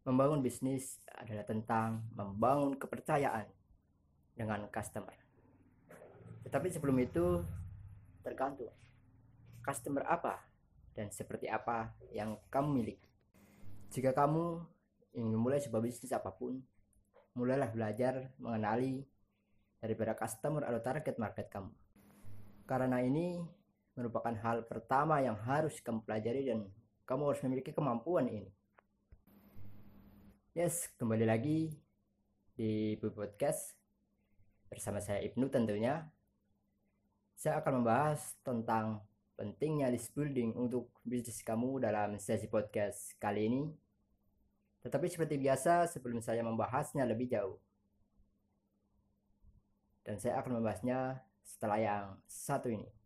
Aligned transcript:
Membangun 0.00 0.40
bisnis 0.40 0.96
adalah 1.12 1.44
tentang 1.44 2.08
membangun 2.16 2.72
kepercayaan 2.80 3.44
dengan 4.32 4.64
customer. 4.72 5.12
Tetapi 6.48 6.72
sebelum 6.72 6.96
itu 7.04 7.44
tergantung 8.24 8.72
customer 9.60 10.08
apa 10.08 10.40
dan 10.96 11.12
seperti 11.12 11.52
apa 11.52 11.92
yang 12.16 12.40
kamu 12.48 12.80
miliki. 12.80 13.08
Jika 13.92 14.16
kamu 14.16 14.64
ingin 15.12 15.32
memulai 15.36 15.60
sebuah 15.60 15.84
bisnis 15.84 16.16
apa 16.16 16.32
pun, 16.32 16.56
mulailah 17.36 17.68
belajar 17.68 18.32
mengenali 18.40 19.04
daripada 19.80 20.16
customer 20.16 20.64
atau 20.64 20.80
target 20.80 21.16
market 21.20 21.52
kamu. 21.52 21.72
Karena 22.64 23.04
ini 23.04 23.40
merupakan 23.98 24.32
hal 24.32 24.64
pertama 24.64 25.20
yang 25.20 25.36
harus 25.44 25.76
kamu 25.82 26.06
pelajari 26.06 26.48
dan 26.48 26.64
kamu 27.04 27.34
harus 27.34 27.42
memiliki 27.42 27.74
kemampuan 27.74 28.30
ini. 28.30 28.48
Yes, 30.50 30.90
kembali 30.98 31.30
lagi 31.30 31.70
di 32.58 32.98
Bu 32.98 33.14
Podcast 33.14 33.70
bersama 34.66 34.98
saya 34.98 35.22
Ibnu 35.22 35.46
tentunya. 35.46 36.10
Saya 37.38 37.62
akan 37.62 37.78
membahas 37.78 38.34
tentang 38.42 38.98
pentingnya 39.38 39.86
list 39.94 40.10
building 40.10 40.58
untuk 40.58 40.90
bisnis 41.06 41.46
kamu 41.46 41.78
dalam 41.78 42.18
sesi 42.18 42.50
podcast 42.50 43.14
kali 43.22 43.46
ini. 43.46 43.62
Tetapi 44.82 45.06
seperti 45.06 45.38
biasa 45.38 45.86
sebelum 45.86 46.18
saya 46.18 46.42
membahasnya 46.42 47.06
lebih 47.06 47.30
jauh. 47.30 47.62
Dan 50.02 50.18
saya 50.18 50.42
akan 50.42 50.58
membahasnya 50.58 51.22
setelah 51.46 51.78
yang 51.78 52.04
satu 52.26 52.74
ini. 52.74 52.99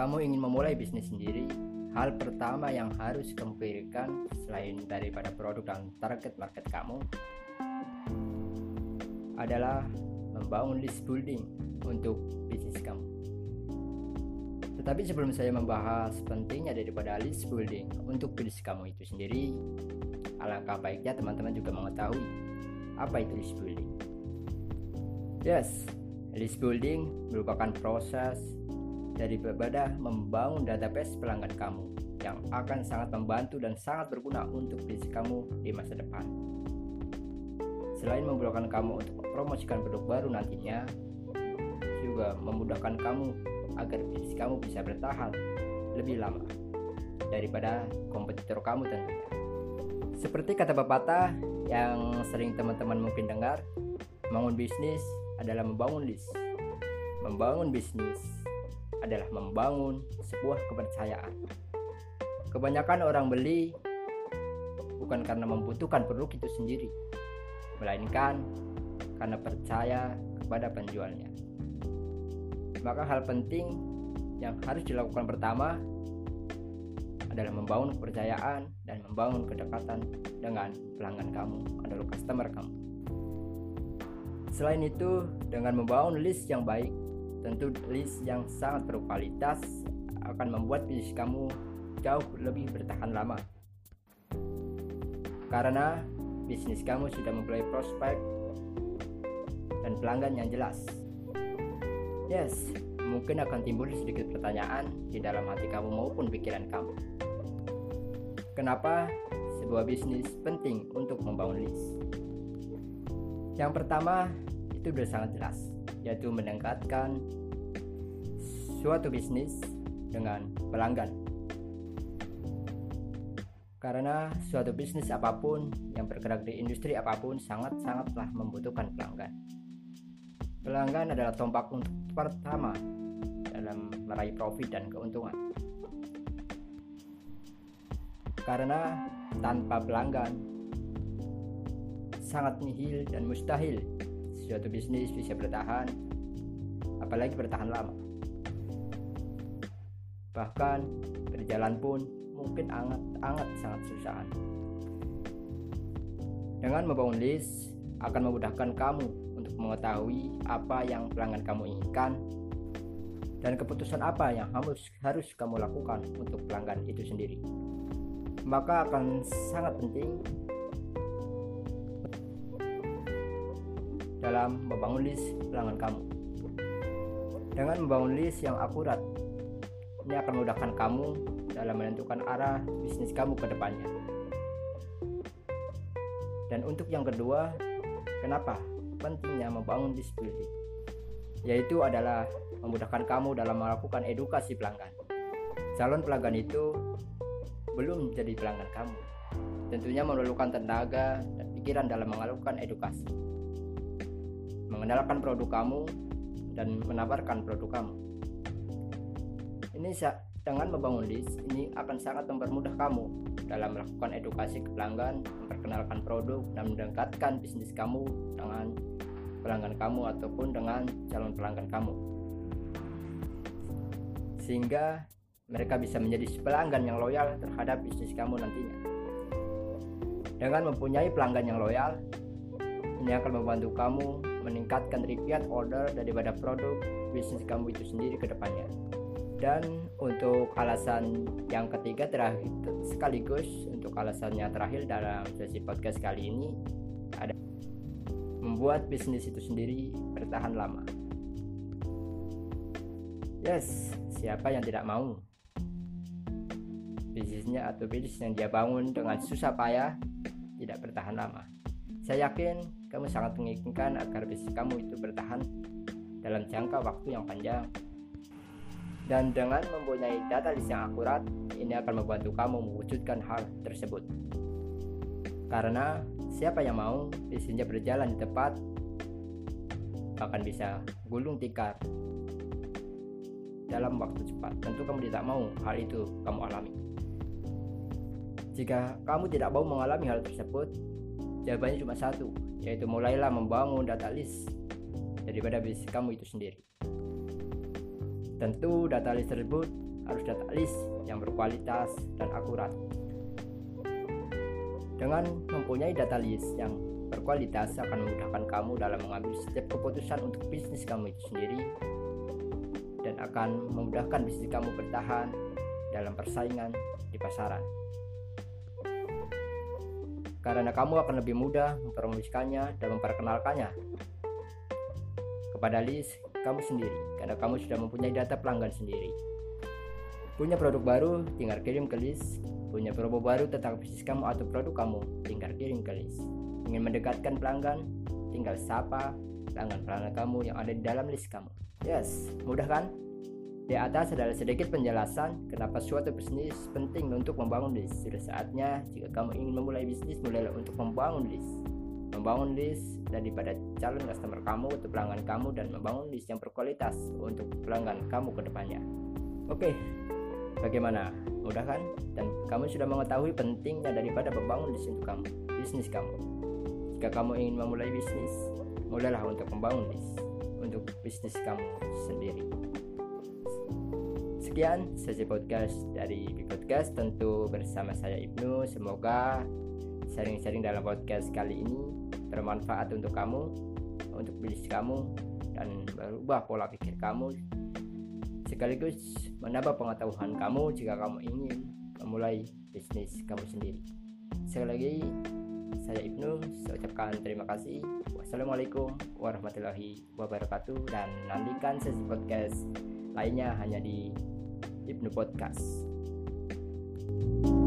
Kamu 0.00 0.24
ingin 0.24 0.40
memulai 0.40 0.72
bisnis 0.72 1.12
sendiri, 1.12 1.44
hal 1.92 2.16
pertama 2.16 2.72
yang 2.72 2.88
harus 2.96 3.36
kamu 3.36 3.52
pikirkan 3.60 4.32
selain 4.48 4.80
daripada 4.88 5.28
produk 5.28 5.60
dan 5.76 5.92
target 6.00 6.40
market 6.40 6.64
kamu 6.72 7.04
adalah 9.36 9.84
membangun 10.32 10.80
list 10.80 11.04
building 11.04 11.44
untuk 11.84 12.16
bisnis 12.48 12.80
kamu. 12.80 13.04
Tetapi 14.80 15.04
sebelum 15.04 15.36
saya 15.36 15.52
membahas 15.52 16.16
pentingnya 16.24 16.72
daripada 16.72 17.20
list 17.20 17.44
building 17.52 17.92
untuk 18.08 18.32
bisnis 18.32 18.64
kamu 18.64 18.96
itu 18.96 19.04
sendiri, 19.04 19.52
alangkah 20.40 20.80
baiknya 20.80 21.12
teman-teman 21.12 21.52
juga 21.52 21.76
mengetahui 21.76 22.24
apa 22.96 23.20
itu 23.20 23.36
list 23.36 23.52
building. 23.60 23.90
Yes, 25.44 25.84
list 26.32 26.56
building 26.56 27.28
merupakan 27.28 27.68
proses 27.84 28.59
dari 29.20 29.36
daripada 29.36 29.92
membangun 30.00 30.64
database 30.64 31.12
pelanggan 31.20 31.52
kamu 31.60 31.84
yang 32.24 32.40
akan 32.56 32.80
sangat 32.80 33.12
membantu 33.12 33.60
dan 33.60 33.76
sangat 33.76 34.16
berguna 34.16 34.48
untuk 34.48 34.80
bisnis 34.88 35.12
kamu 35.12 35.44
di 35.60 35.76
masa 35.76 35.92
depan. 35.92 36.24
Selain 38.00 38.24
memudahkan 38.24 38.72
kamu 38.72 39.04
untuk 39.04 39.14
mempromosikan 39.20 39.84
produk 39.84 40.02
baru 40.08 40.28
nantinya, 40.32 40.88
juga 42.00 42.32
memudahkan 42.40 42.96
kamu 42.96 43.26
agar 43.76 44.00
bisnis 44.08 44.32
kamu 44.40 44.56
bisa 44.64 44.80
bertahan 44.80 45.36
lebih 46.00 46.16
lama 46.16 46.40
daripada 47.28 47.84
kompetitor 48.08 48.64
kamu 48.64 48.88
tentunya. 48.88 49.28
Seperti 50.16 50.56
kata 50.56 50.72
pepatah 50.72 51.36
yang 51.68 52.24
sering 52.32 52.56
teman-teman 52.56 53.04
mungkin 53.04 53.28
dengar, 53.28 53.60
membangun 54.32 54.56
bisnis 54.56 55.04
adalah 55.36 55.60
membangun 55.60 56.08
list. 56.08 56.28
Membangun 57.20 57.68
bisnis 57.68 58.16
adalah 59.00 59.28
membangun 59.32 60.04
sebuah 60.20 60.58
kepercayaan. 60.72 61.34
Kebanyakan 62.50 63.06
orang 63.06 63.26
beli 63.30 63.70
bukan 64.98 65.22
karena 65.22 65.46
membutuhkan 65.46 66.04
produk 66.04 66.28
itu 66.34 66.48
sendiri, 66.60 66.88
melainkan 67.78 68.42
karena 69.16 69.36
percaya 69.38 70.00
kepada 70.44 70.66
penjualnya. 70.70 71.30
Maka 72.80 73.04
hal 73.04 73.22
penting 73.24 73.76
yang 74.40 74.56
harus 74.64 74.82
dilakukan 74.88 75.28
pertama 75.28 75.76
adalah 77.30 77.52
membangun 77.54 77.94
kepercayaan 77.94 78.66
dan 78.88 78.98
membangun 79.06 79.46
kedekatan 79.46 80.02
dengan 80.42 80.74
pelanggan 80.98 81.30
kamu 81.30 81.58
atau 81.86 82.04
customer 82.10 82.48
kamu. 82.50 82.72
Selain 84.50 84.82
itu, 84.82 85.24
dengan 85.46 85.78
membangun 85.78 86.18
list 86.20 86.50
yang 86.50 86.66
baik, 86.66 86.90
Tentu 87.40 87.72
list 87.88 88.20
yang 88.28 88.44
sangat 88.44 88.84
berkualitas 88.92 89.64
akan 90.28 90.60
membuat 90.60 90.84
bisnis 90.84 91.16
kamu 91.16 91.48
jauh 92.04 92.28
lebih 92.36 92.68
bertahan 92.68 93.16
lama. 93.16 93.36
Karena 95.48 96.04
bisnis 96.44 96.84
kamu 96.84 97.08
sudah 97.08 97.32
mempunyai 97.32 97.64
prospek 97.72 98.16
dan 99.80 99.92
pelanggan 99.98 100.36
yang 100.36 100.48
jelas. 100.52 100.84
Yes, 102.28 102.70
mungkin 103.00 103.42
akan 103.42 103.66
timbul 103.66 103.90
sedikit 103.90 104.30
pertanyaan 104.30 104.86
di 105.10 105.18
dalam 105.18 105.48
hati 105.48 105.66
kamu 105.66 105.88
maupun 105.90 106.30
pikiran 106.30 106.68
kamu. 106.70 106.94
Kenapa 108.54 109.08
sebuah 109.58 109.88
bisnis 109.88 110.28
penting 110.44 110.92
untuk 110.92 111.18
membangun 111.24 111.64
list? 111.66 111.86
Yang 113.58 113.82
pertama, 113.82 114.30
itu 114.76 114.92
sudah 114.92 115.08
sangat 115.08 115.30
jelas 115.36 115.79
yaitu 116.04 116.32
mendekatkan 116.32 117.20
suatu 118.80 119.12
bisnis 119.12 119.60
dengan 120.08 120.48
pelanggan. 120.72 121.12
Karena 123.80 124.28
suatu 124.52 124.76
bisnis 124.76 125.08
apa 125.08 125.40
pun 125.40 125.72
yang 125.96 126.04
bergerak 126.04 126.44
di 126.44 126.60
industri 126.60 126.92
apa 126.92 127.16
pun 127.16 127.40
sangat-sangatlah 127.40 128.28
membutuhkan 128.36 128.92
pelanggan. 128.92 129.32
Pelanggan 130.60 131.16
adalah 131.16 131.32
tombak 131.32 131.72
untuk 131.72 131.88
pertama 132.12 132.76
dalam 133.48 133.88
meraih 134.04 134.36
profit 134.36 134.68
dan 134.68 134.92
keuntungan. 134.92 135.32
Karena 138.44 139.08
tanpa 139.40 139.80
pelanggan 139.80 140.32
sangat 142.20 142.60
nihil 142.60 143.08
dan 143.08 143.24
mustahil 143.24 143.80
suatu 144.50 144.66
bisnis 144.66 145.14
bisa 145.14 145.30
bertahan 145.38 145.86
apalagi 146.98 147.38
bertahan 147.38 147.70
lama. 147.70 147.94
Bahkan 150.34 150.78
berjalan 151.30 151.78
pun 151.78 152.02
mungkin 152.34 152.66
sangat-sangat 152.66 153.48
sangat 153.62 153.80
susah. 153.86 154.26
Dengan 156.58 156.82
membangun 156.90 157.22
list 157.22 157.70
akan 158.02 158.26
memudahkan 158.26 158.70
kamu 158.74 159.06
untuk 159.38 159.54
mengetahui 159.54 160.34
apa 160.50 160.82
yang 160.82 161.06
pelanggan 161.14 161.46
kamu 161.46 161.78
inginkan 161.78 162.18
dan 163.40 163.54
keputusan 163.54 164.02
apa 164.02 164.34
yang 164.34 164.50
harus 164.50 164.82
harus 164.98 165.30
kamu 165.38 165.62
lakukan 165.62 166.02
untuk 166.18 166.42
pelanggan 166.50 166.82
itu 166.90 167.06
sendiri. 167.06 167.38
Maka 168.42 168.82
akan 168.82 169.22
sangat 169.54 169.78
penting 169.78 170.18
dalam 174.20 174.68
membangun 174.68 175.02
list 175.08 175.24
pelanggan 175.48 175.78
kamu. 175.80 176.00
Dengan 177.56 177.76
membangun 177.84 178.12
list 178.14 178.38
yang 178.44 178.56
akurat, 178.60 179.00
ini 180.06 180.14
akan 180.16 180.32
memudahkan 180.40 180.70
kamu 180.76 181.06
dalam 181.50 181.74
menentukan 181.76 182.20
arah 182.28 182.60
bisnis 182.84 183.10
kamu 183.16 183.34
ke 183.36 183.48
depannya. 183.48 183.88
Dan 186.52 186.62
untuk 186.68 186.86
yang 186.92 187.02
kedua, 187.02 187.52
kenapa 188.20 188.60
pentingnya 189.00 189.48
membangun 189.48 189.96
list 189.96 190.12
building? 190.20 190.52
Yaitu 191.40 191.80
adalah 191.80 192.28
memudahkan 192.60 193.08
kamu 193.08 193.32
dalam 193.32 193.56
melakukan 193.56 194.04
edukasi 194.04 194.52
pelanggan. 194.52 194.92
Calon 195.80 196.04
pelanggan 196.04 196.36
itu 196.36 196.76
belum 197.72 198.12
jadi 198.12 198.36
pelanggan 198.36 198.68
kamu. 198.76 198.98
Tentunya 199.72 200.02
memerlukan 200.04 200.52
tenaga 200.52 201.22
dan 201.24 201.46
pikiran 201.56 201.86
dalam 201.88 202.10
melakukan 202.10 202.58
edukasi 202.60 203.06
mengenalkan 204.70 205.18
produk 205.18 205.60
kamu 205.60 205.82
dan 206.54 206.78
menawarkan 206.86 207.42
produk 207.42 207.82
kamu. 207.82 207.92
Ini 209.74 209.90
dengan 210.40 210.72
membangun 210.72 211.04
list 211.04 211.36
ini 211.52 211.68
akan 211.76 211.96
sangat 212.00 212.24
mempermudah 212.24 212.72
kamu 212.78 213.04
dalam 213.44 213.76
melakukan 213.76 214.10
edukasi 214.16 214.62
ke 214.62 214.70
pelanggan, 214.72 215.20
memperkenalkan 215.20 215.98
produk 216.06 216.40
dan 216.56 216.64
mendekatkan 216.72 217.32
bisnis 217.42 217.74
kamu 217.76 218.06
dengan 218.38 218.72
pelanggan 219.44 219.74
kamu 219.76 220.00
ataupun 220.16 220.46
dengan 220.54 220.82
calon 221.12 221.32
pelanggan 221.36 221.66
kamu. 221.68 221.94
Sehingga 224.40 225.04
mereka 225.50 225.76
bisa 225.76 225.98
menjadi 225.98 226.30
pelanggan 226.40 226.82
yang 226.86 226.98
loyal 227.02 227.36
terhadap 227.42 227.82
bisnis 227.82 228.14
kamu 228.14 228.38
nantinya. 228.38 228.76
Dengan 230.40 230.72
mempunyai 230.72 231.08
pelanggan 231.12 231.44
yang 231.44 231.58
loyal, 231.60 232.00
Ini 233.00 233.16
akan 233.16 233.40
membantu 233.40 233.72
kamu 233.72 234.08
meningkatkan 234.42 235.04
repeat 235.04 235.44
order 235.48 235.88
daripada 235.92 236.32
produk 236.32 236.80
bisnis 237.12 237.44
kamu 237.44 237.72
itu 237.72 237.94
sendiri 237.94 238.16
ke 238.16 238.26
depannya. 238.30 238.66
Dan 239.40 239.88
untuk 239.96 240.52
alasan 240.60 241.24
yang 241.48 241.72
ketiga 241.72 242.04
terakhir 242.12 242.44
sekaligus 242.84 243.48
untuk 243.72 243.96
alasannya 243.96 244.52
terakhir 244.52 244.84
dalam 244.84 245.24
sesi 245.32 245.64
podcast 245.64 245.96
kali 245.96 246.28
ini 246.28 246.52
ada 247.16 247.32
membuat 248.40 248.88
bisnis 248.92 249.24
itu 249.24 249.40
sendiri 249.40 249.88
bertahan 250.12 250.52
lama. 250.52 250.84
Yes, 253.40 253.96
siapa 254.20 254.52
yang 254.52 254.60
tidak 254.60 254.84
mau? 254.84 255.16
Bisnisnya 257.16 257.72
atau 257.72 257.88
bisnis 257.88 258.20
yang 258.20 258.36
dia 258.36 258.52
bangun 258.52 258.92
dengan 258.92 259.16
susah 259.24 259.56
payah 259.56 259.96
tidak 260.60 260.84
bertahan 260.84 261.16
lama. 261.16 261.48
Saya 262.04 262.28
yakin 262.28 262.79
kamu 262.90 263.06
sangat 263.06 263.38
menginginkan 263.38 263.94
agar 263.94 264.26
bisnis 264.26 264.50
kamu 264.50 264.82
itu 264.82 264.98
bertahan 264.98 265.40
dalam 266.20 266.42
jangka 266.50 266.82
waktu 266.82 267.14
yang 267.14 267.22
panjang. 267.22 267.64
Dan 269.06 269.34
dengan 269.34 269.62
mempunyai 269.62 270.22
data 270.30 270.54
list 270.54 270.70
yang 270.70 270.90
akurat, 270.90 271.22
ini 271.58 271.74
akan 271.74 272.02
membantu 272.02 272.30
kamu 272.34 272.58
mewujudkan 272.62 273.18
hal 273.22 273.42
tersebut. 273.66 274.02
Karena 275.50 275.98
siapa 276.30 276.62
yang 276.62 276.78
mau 276.78 277.10
bisnisnya 277.26 277.66
berjalan 277.66 278.14
di 278.14 278.18
tepat, 278.22 278.54
akan 280.20 280.40
bisa 280.46 280.78
gulung 281.10 281.42
tikar 281.42 281.74
dalam 283.66 283.98
waktu 283.98 284.30
cepat. 284.30 284.52
Tentu 284.62 284.82
kamu 284.86 285.10
tidak 285.10 285.22
mau 285.26 285.46
hal 285.62 285.76
itu 285.78 286.06
kamu 286.26 286.38
alami. 286.50 286.72
Jika 288.54 288.98
kamu 289.06 289.30
tidak 289.30 289.50
mau 289.54 289.62
mengalami 289.66 290.06
hal 290.10 290.20
tersebut, 290.22 290.70
jawabannya 291.44 291.78
cuma 291.80 291.94
satu, 291.96 292.32
yaitu 292.60 292.84
mulailah 292.84 293.32
membangun 293.32 293.88
data 293.88 294.12
list 294.12 294.50
daripada 295.24 295.62
bisnis 295.62 295.88
kamu 295.88 296.16
itu 296.18 296.26
sendiri. 296.26 296.60
Tentu 298.40 298.88
data 298.88 299.12
list 299.12 299.28
tersebut 299.28 299.68
harus 300.08 300.22
data 300.24 300.46
list 300.56 300.76
yang 301.04 301.20
berkualitas 301.20 301.92
dan 302.16 302.28
akurat. 302.32 302.72
Dengan 304.96 305.24
mempunyai 305.48 305.96
data 305.96 306.20
list 306.20 306.56
yang 306.60 306.76
berkualitas 307.10 307.76
akan 307.76 308.04
memudahkan 308.04 308.44
kamu 308.48 308.72
dalam 308.76 309.00
mengambil 309.04 309.32
setiap 309.44 309.66
keputusan 309.72 310.18
untuk 310.24 310.44
bisnis 310.48 310.84
kamu 310.84 311.12
itu 311.12 311.22
sendiri 311.32 311.60
dan 313.00 313.16
akan 313.16 313.70
memudahkan 313.72 314.20
bisnis 314.28 314.48
kamu 314.52 314.68
bertahan 314.76 315.32
dalam 315.90 316.12
persaingan 316.14 316.70
di 317.10 317.18
pasaran. 317.18 317.64
Karena 320.40 320.72
kamu 320.72 321.04
akan 321.04 321.14
lebih 321.20 321.36
mudah 321.36 321.76
mempromosikannya 321.84 322.80
dan 322.80 322.88
memperkenalkannya 322.96 323.68
kepada 325.52 325.84
list 325.84 326.16
kamu 326.40 326.64
sendiri 326.64 327.00
karena 327.20 327.36
kamu 327.36 327.60
sudah 327.60 327.76
mempunyai 327.76 328.12
data 328.16 328.40
pelanggan 328.40 328.72
sendiri. 328.72 329.12
Punya 330.40 330.56
produk 330.56 330.80
baru, 330.80 331.12
tinggal 331.36 331.60
kirim 331.60 331.84
ke 331.84 332.00
list. 332.00 332.40
Punya 332.72 332.96
promo 332.96 333.20
baru 333.20 333.44
tentang 333.50 333.76
bisnis 333.76 334.00
kamu 334.00 334.24
atau 334.24 334.48
produk 334.48 334.72
kamu, 334.72 335.00
tinggal 335.28 335.52
kirim 335.60 335.84
ke 335.84 335.92
list. 335.92 336.22
Ingin 336.64 336.80
mendekatkan 336.80 337.36
pelanggan, 337.36 337.84
tinggal 338.32 338.56
sapa 338.56 339.12
pelanggan-pelanggan 339.52 340.14
kamu 340.16 340.38
yang 340.48 340.56
ada 340.56 340.72
di 340.72 340.80
dalam 340.80 341.04
list 341.12 341.28
kamu. 341.28 341.50
Yes, 341.84 342.32
mudah 342.48 342.64
kan? 342.64 342.88
Di 343.70 343.78
atas 343.78 344.10
adalah 344.10 344.34
sedikit 344.34 344.66
penjelasan 344.66 345.46
kenapa 345.46 345.78
suatu 345.78 346.10
bisnis 346.10 346.58
penting 346.74 347.06
untuk 347.14 347.38
membangun 347.38 347.70
list. 347.78 348.02
Sudah 348.02 348.18
saatnya 348.18 348.82
jika 348.90 349.14
kamu 349.14 349.38
ingin 349.38 349.54
memulai 349.62 349.86
bisnis, 349.86 350.18
mulailah 350.26 350.50
untuk 350.58 350.74
membangun 350.74 351.30
list. 351.30 351.46
Membangun 352.10 352.58
list 352.58 352.98
daripada 353.14 353.54
calon 353.78 354.02
customer 354.02 354.42
kamu 354.42 354.74
atau 354.74 354.90
pelanggan 354.90 355.22
kamu 355.22 355.48
dan 355.54 355.70
membangun 355.70 356.10
list 356.10 356.26
yang 356.26 356.42
berkualitas 356.42 356.98
untuk 357.14 357.46
pelanggan 357.62 358.10
kamu 358.10 358.34
ke 358.34 358.42
depannya. 358.50 358.82
Oke, 359.46 359.70
bagaimana? 360.58 361.14
Mudah 361.30 361.62
kan? 361.62 361.78
Dan 362.18 362.26
kamu 362.50 362.66
sudah 362.66 362.90
mengetahui 362.90 363.38
pentingnya 363.38 363.94
daripada 363.94 364.34
membangun 364.34 364.74
list 364.74 364.90
untuk 364.90 365.14
kamu, 365.14 365.22
bisnis 365.62 365.86
kamu. 365.86 366.18
Jika 366.98 367.22
kamu 367.22 367.38
ingin 367.38 367.54
memulai 367.54 367.86
bisnis, 367.86 368.34
mulailah 368.90 369.22
untuk 369.22 369.46
membangun 369.54 369.86
list 369.94 370.18
untuk 370.58 370.90
bisnis 371.06 371.38
kamu 371.46 371.62
sendiri. 372.10 372.69
Sekian 374.50 374.98
sesi 374.98 375.22
podcast 375.22 375.78
dari 375.94 376.26
B 376.26 376.42
Podcast 376.42 376.98
tentu 376.98 377.46
bersama 377.46 377.94
saya 377.94 378.18
Ibnu. 378.18 378.66
Semoga 378.66 379.46
sharing-sharing 380.10 380.66
dalam 380.66 380.82
podcast 380.82 381.30
kali 381.30 381.62
ini 381.62 382.10
bermanfaat 382.34 382.90
untuk 382.90 383.14
kamu, 383.14 383.46
untuk 384.10 384.34
bisnis 384.42 384.66
kamu 384.66 385.06
dan 385.54 385.86
berubah 385.94 386.50
pola 386.50 386.66
pikir 386.66 386.98
kamu 386.98 387.30
sekaligus 388.50 388.98
menambah 389.38 389.78
pengetahuan 389.78 390.34
kamu 390.34 390.74
jika 390.74 390.98
kamu 390.98 391.22
ingin 391.30 391.70
memulai 392.02 392.42
bisnis 392.74 393.22
kamu 393.30 393.46
sendiri. 393.46 393.78
Sekali 394.50 394.66
lagi 394.66 394.94
saya 395.78 396.02
Ibnu, 396.02 396.42
saya 396.66 396.74
ucapkan 396.74 397.14
terima 397.22 397.46
kasih. 397.46 397.86
Wassalamualaikum 398.18 398.98
warahmatullahi 399.14 400.02
wabarakatuh 400.18 400.90
dan 400.90 401.06
nantikan 401.30 401.78
sesi 401.78 402.02
podcast 402.02 402.66
lainnya 403.14 403.54
hanya 403.62 403.78
di 403.78 404.10
Ibnu 404.90 405.10
Podcast. 405.14 405.62
thank 407.10 407.46
you 407.46 407.59